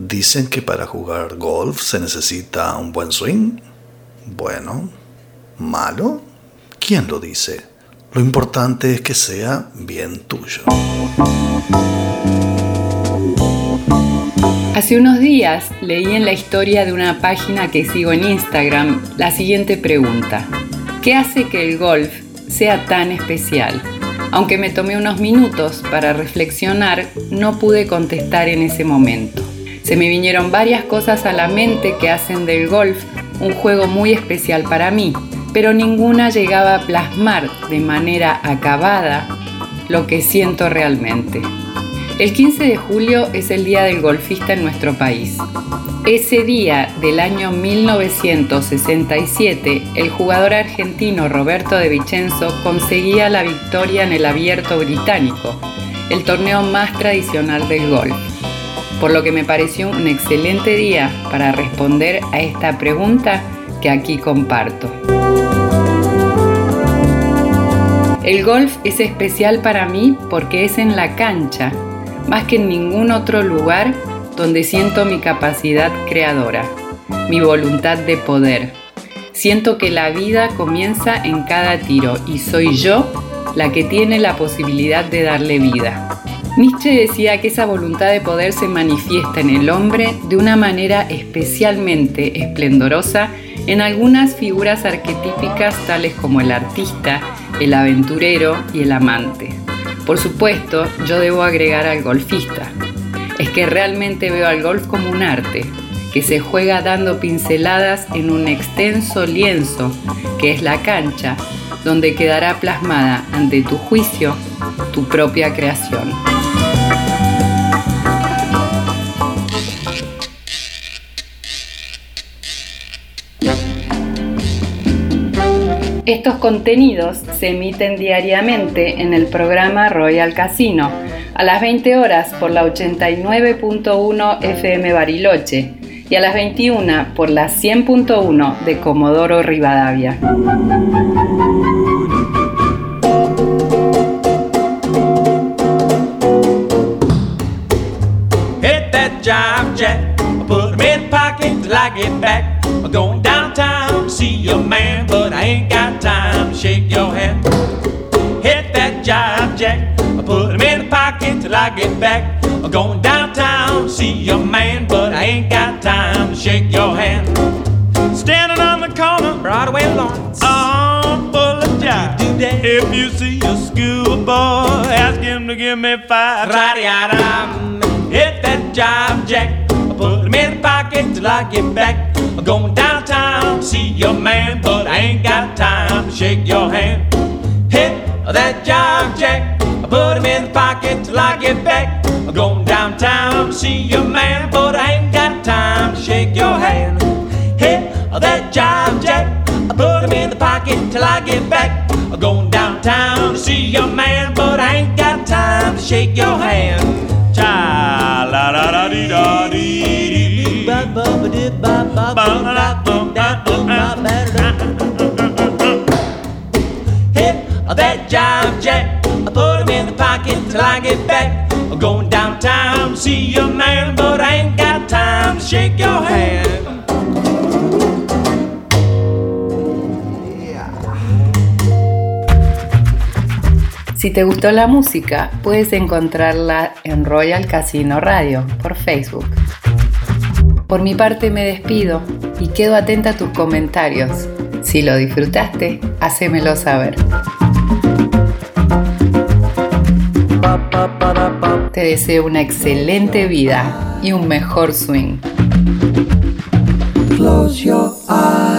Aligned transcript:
Dicen 0.00 0.46
que 0.46 0.62
para 0.62 0.86
jugar 0.86 1.34
golf 1.38 1.82
se 1.82 1.98
necesita 1.98 2.76
un 2.76 2.92
buen 2.92 3.10
swing. 3.10 3.58
Bueno, 4.26 4.88
malo. 5.58 6.20
¿Quién 6.78 7.08
lo 7.08 7.18
dice? 7.18 7.62
Lo 8.12 8.20
importante 8.20 8.94
es 8.94 9.00
que 9.00 9.14
sea 9.14 9.70
bien 9.74 10.20
tuyo. 10.20 10.62
Hace 14.76 14.98
unos 14.98 15.18
días 15.18 15.64
leí 15.82 16.14
en 16.14 16.24
la 16.24 16.32
historia 16.32 16.84
de 16.84 16.92
una 16.92 17.20
página 17.20 17.68
que 17.72 17.84
sigo 17.84 18.12
en 18.12 18.22
Instagram 18.22 19.02
la 19.16 19.32
siguiente 19.32 19.76
pregunta. 19.76 20.46
¿Qué 21.02 21.14
hace 21.16 21.48
que 21.48 21.68
el 21.68 21.76
golf 21.76 22.12
sea 22.48 22.86
tan 22.86 23.10
especial? 23.10 23.82
Aunque 24.30 24.58
me 24.58 24.70
tomé 24.70 24.96
unos 24.96 25.18
minutos 25.18 25.82
para 25.90 26.12
reflexionar, 26.12 27.08
no 27.30 27.58
pude 27.58 27.88
contestar 27.88 28.48
en 28.48 28.62
ese 28.62 28.84
momento. 28.84 29.47
Se 29.88 29.96
me 29.96 30.08
vinieron 30.10 30.50
varias 30.50 30.84
cosas 30.84 31.24
a 31.24 31.32
la 31.32 31.48
mente 31.48 31.94
que 31.98 32.10
hacen 32.10 32.44
del 32.44 32.68
golf 32.68 33.02
un 33.40 33.54
juego 33.54 33.86
muy 33.86 34.12
especial 34.12 34.64
para 34.64 34.90
mí, 34.90 35.14
pero 35.54 35.72
ninguna 35.72 36.28
llegaba 36.28 36.74
a 36.74 36.82
plasmar 36.82 37.48
de 37.70 37.80
manera 37.80 38.38
acabada 38.42 39.26
lo 39.88 40.06
que 40.06 40.20
siento 40.20 40.68
realmente. 40.68 41.40
El 42.18 42.34
15 42.34 42.64
de 42.64 42.76
julio 42.76 43.28
es 43.32 43.50
el 43.50 43.64
Día 43.64 43.84
del 43.84 44.02
Golfista 44.02 44.52
en 44.52 44.62
nuestro 44.62 44.92
país. 44.92 45.38
Ese 46.04 46.44
día 46.44 46.94
del 47.00 47.18
año 47.18 47.50
1967, 47.50 49.82
el 49.94 50.10
jugador 50.10 50.52
argentino 50.52 51.30
Roberto 51.30 51.76
de 51.76 51.88
Vicenzo 51.88 52.54
conseguía 52.62 53.30
la 53.30 53.42
victoria 53.42 54.04
en 54.04 54.12
el 54.12 54.26
Abierto 54.26 54.78
Británico, 54.78 55.58
el 56.10 56.24
torneo 56.24 56.60
más 56.60 56.92
tradicional 56.98 57.66
del 57.70 57.88
golf. 57.88 58.37
Por 59.00 59.12
lo 59.12 59.22
que 59.22 59.30
me 59.30 59.44
pareció 59.44 59.88
un 59.90 60.08
excelente 60.08 60.74
día 60.74 61.10
para 61.30 61.52
responder 61.52 62.20
a 62.32 62.40
esta 62.40 62.78
pregunta 62.78 63.42
que 63.80 63.90
aquí 63.90 64.18
comparto. 64.18 64.92
El 68.24 68.44
golf 68.44 68.76
es 68.84 69.00
especial 69.00 69.60
para 69.62 69.88
mí 69.88 70.18
porque 70.28 70.64
es 70.64 70.78
en 70.78 70.96
la 70.96 71.14
cancha, 71.14 71.72
más 72.26 72.44
que 72.44 72.56
en 72.56 72.68
ningún 72.68 73.10
otro 73.10 73.42
lugar 73.42 73.94
donde 74.36 74.64
siento 74.64 75.04
mi 75.04 75.18
capacidad 75.20 75.90
creadora, 76.08 76.64
mi 77.30 77.40
voluntad 77.40 77.98
de 77.98 78.16
poder. 78.16 78.72
Siento 79.32 79.78
que 79.78 79.90
la 79.90 80.10
vida 80.10 80.48
comienza 80.56 81.16
en 81.16 81.44
cada 81.44 81.78
tiro 81.78 82.16
y 82.26 82.38
soy 82.38 82.76
yo 82.76 83.10
la 83.54 83.70
que 83.70 83.84
tiene 83.84 84.18
la 84.18 84.36
posibilidad 84.36 85.04
de 85.04 85.22
darle 85.22 85.58
vida. 85.60 86.07
Nietzsche 86.56 86.90
decía 87.06 87.40
que 87.40 87.48
esa 87.48 87.66
voluntad 87.66 88.10
de 88.10 88.20
poder 88.20 88.52
se 88.52 88.66
manifiesta 88.66 89.40
en 89.40 89.50
el 89.50 89.70
hombre 89.70 90.14
de 90.28 90.36
una 90.36 90.56
manera 90.56 91.02
especialmente 91.02 92.40
esplendorosa 92.40 93.28
en 93.66 93.80
algunas 93.80 94.34
figuras 94.34 94.84
arquetípicas 94.84 95.76
tales 95.86 96.14
como 96.14 96.40
el 96.40 96.50
artista, 96.50 97.20
el 97.60 97.74
aventurero 97.74 98.56
y 98.72 98.82
el 98.82 98.92
amante. 98.92 99.50
Por 100.06 100.18
supuesto, 100.18 100.86
yo 101.06 101.20
debo 101.20 101.42
agregar 101.42 101.86
al 101.86 102.02
golfista. 102.02 102.72
Es 103.38 103.50
que 103.50 103.66
realmente 103.66 104.30
veo 104.30 104.48
al 104.48 104.62
golf 104.62 104.86
como 104.86 105.10
un 105.10 105.22
arte, 105.22 105.64
que 106.12 106.22
se 106.22 106.40
juega 106.40 106.80
dando 106.80 107.20
pinceladas 107.20 108.06
en 108.14 108.30
un 108.30 108.48
extenso 108.48 109.26
lienzo, 109.26 109.92
que 110.40 110.52
es 110.52 110.62
la 110.62 110.80
cancha, 110.82 111.36
donde 111.84 112.14
quedará 112.14 112.58
plasmada 112.58 113.24
ante 113.32 113.62
tu 113.62 113.76
juicio 113.76 114.34
tu 114.92 115.04
propia 115.04 115.54
creación. 115.54 116.37
Estos 126.08 126.36
contenidos 126.36 127.18
se 127.38 127.48
emiten 127.48 127.96
diariamente 127.96 129.02
en 129.02 129.12
el 129.12 129.26
programa 129.26 129.90
Royal 129.90 130.32
Casino 130.32 130.90
a 131.34 131.44
las 131.44 131.60
20 131.60 131.98
horas 131.98 132.32
por 132.40 132.50
la 132.50 132.64
89.1 132.64 134.42
FM 134.42 134.94
Bariloche 134.94 135.74
y 136.08 136.14
a 136.14 136.20
las 136.20 136.32
21 136.32 137.08
por 137.14 137.28
la 137.28 137.48
100.1 137.48 138.58
de 138.60 138.78
Comodoro 138.78 139.42
Rivadavia. 139.42 140.18
See 154.18 154.34
your 154.34 154.60
man, 154.60 155.06
but 155.06 155.32
I 155.32 155.42
ain't 155.42 155.70
got 155.70 156.02
time 156.02 156.50
to 156.50 156.56
shake 156.56 156.90
your 156.90 157.12
hand. 157.14 157.44
Hit 158.42 158.74
that 158.74 159.06
jive 159.06 159.56
jack, 159.56 160.00
I 160.00 160.22
put 160.22 160.56
him 160.56 160.60
in 160.60 160.78
the 160.80 160.90
pocket 160.90 161.40
till 161.40 161.54
I 161.54 161.70
get 161.70 162.00
back. 162.00 162.44
I'm 162.44 162.68
going 162.68 163.00
downtown 163.00 163.84
to 163.84 163.88
see 163.88 164.12
your 164.12 164.44
man, 164.44 164.88
but 164.88 165.12
I 165.14 165.22
ain't 165.22 165.50
got 165.50 165.80
time 165.80 166.30
to 166.30 166.34
shake 166.34 166.72
your 166.72 166.96
hand. 166.96 167.28
Standing 168.18 168.58
on 168.58 168.80
the 168.80 168.88
corner, 168.88 169.40
Broadway 169.40 169.86
Lawrence. 169.94 170.40
I'm 170.42 171.30
full 171.30 171.62
of 171.62 171.80
jive. 171.80 172.16
If 172.40 172.92
you 172.92 173.10
see 173.10 173.38
a 173.46 173.56
schoolboy, 173.56 174.90
ask 174.98 175.20
him 175.20 175.46
to 175.46 175.54
give 175.54 175.78
me 175.78 175.96
five. 176.08 176.48
Hit 178.10 178.42
that 178.42 178.74
jive 178.74 179.28
jack, 179.28 179.70
I 179.70 179.94
put 179.96 180.26
him 180.26 180.34
in 180.34 180.56
the 180.56 180.60
pocket 180.60 181.14
till 181.14 181.28
I 181.28 181.48
get 181.48 181.72
back. 181.72 182.16
I'm 182.16 182.42
going 182.42 182.74
downtown 182.74 182.77
to 182.77 182.77
see 182.77 182.77
your 183.98 184.14
man, 184.14 184.62
but 184.62 184.86
I 184.86 184.98
ain't 184.98 185.24
got 185.24 185.56
time 185.56 186.08
to 186.08 186.14
shake 186.14 186.46
your 186.46 186.70
hand. 186.70 187.12
Hit 187.70 188.06
that 188.32 188.64
job 188.64 189.18
jack, 189.18 189.60
I 189.60 189.86
put 189.88 190.16
him 190.16 190.24
in 190.24 190.44
the 190.44 190.50
pocket 190.50 191.04
till 191.04 191.18
I 191.18 191.36
get 191.36 191.64
back. 191.64 192.06
I'm 192.06 192.32
going 192.32 192.64
downtown 192.64 193.48
to 193.48 193.52
see 193.52 193.76
your 193.76 194.04
man, 194.04 194.50
but 194.52 194.76
I 194.76 194.92
ain't 194.92 195.12
got 195.12 195.44
time 195.44 195.96
to 195.96 196.00
shake 196.00 196.36
your 196.36 196.54
hand. 196.54 197.02
Hit 197.58 197.92
that 198.20 198.52
job 198.52 199.02
jack, 199.02 199.26
I 199.68 199.74
put 199.74 200.04
him 200.04 200.12
in 200.12 200.30
the 200.30 200.36
pocket 200.36 200.92
till 200.92 201.02
I 201.02 201.20
get 201.20 201.50
back. 201.50 201.90
I'm 201.90 202.20
going 202.20 202.50
downtown 202.50 203.32
to 203.32 203.38
see 203.38 203.66
your 203.66 203.88
man, 203.88 204.32
but 204.32 204.60
I 204.60 204.76
ain't 204.76 204.96
got 204.96 205.26
time 205.26 205.74
to 205.74 205.82
shake 205.82 206.16
your 206.16 206.38
hand. 206.38 207.34
Cha 207.34 208.28
la 208.30 208.50
la 208.50 208.70
da 208.70 208.88
dee 208.88 209.08
da 209.08 209.48
dee. 209.48 209.78
Hit 210.62 210.66
that 210.66 210.94
jive 218.08 218.60
jack, 218.60 219.06
I 219.06 219.30
put 219.32 219.60
him 219.60 219.68
in 219.68 219.86
the 219.86 219.92
pocket 219.92 220.38
till 220.50 220.60
I 220.60 220.80
get 220.80 221.06
back. 221.06 221.52
I'm 221.52 221.78
going 221.78 222.08
downtown 222.08 222.90
to 222.90 222.96
see 222.96 223.26
your 223.26 223.48
man, 223.48 223.94
but 223.96 224.20
I 224.20 224.36
ain't 224.36 224.56
got 224.56 224.88
time 224.88 225.38
to 225.38 225.44
shake 225.44 225.78
your 225.78 226.02
hand. 226.02 226.68
Si 233.96 234.10
te 234.10 234.22
gustó 234.22 234.52
la 234.52 234.68
música, 234.68 235.30
puedes 235.42 235.72
encontrarla 235.72 236.72
en 236.84 237.04
Royal 237.04 237.46
Casino 237.46 237.98
Radio 237.98 238.46
por 238.62 238.76
Facebook. 238.76 239.26
Por 240.68 240.82
mi 240.82 240.94
parte 240.94 241.30
me 241.30 241.44
despido 241.44 242.00
y 242.38 242.46
quedo 242.48 242.76
atenta 242.76 243.10
a 243.10 243.16
tus 243.16 243.30
comentarios. 243.30 244.28
Si 244.62 244.82
lo 244.82 244.96
disfrutaste, 244.96 245.80
hacémelo 246.00 246.54
saber. 246.54 246.94
Te 251.72 251.84
deseo 251.84 252.26
una 252.26 252.40
excelente 252.40 253.26
vida 253.28 253.98
y 254.02 254.12
un 254.12 254.26
mejor 254.26 254.72
swing. 254.72 255.18
Close 257.16 257.64
your 257.64 257.94
eyes. 258.08 258.57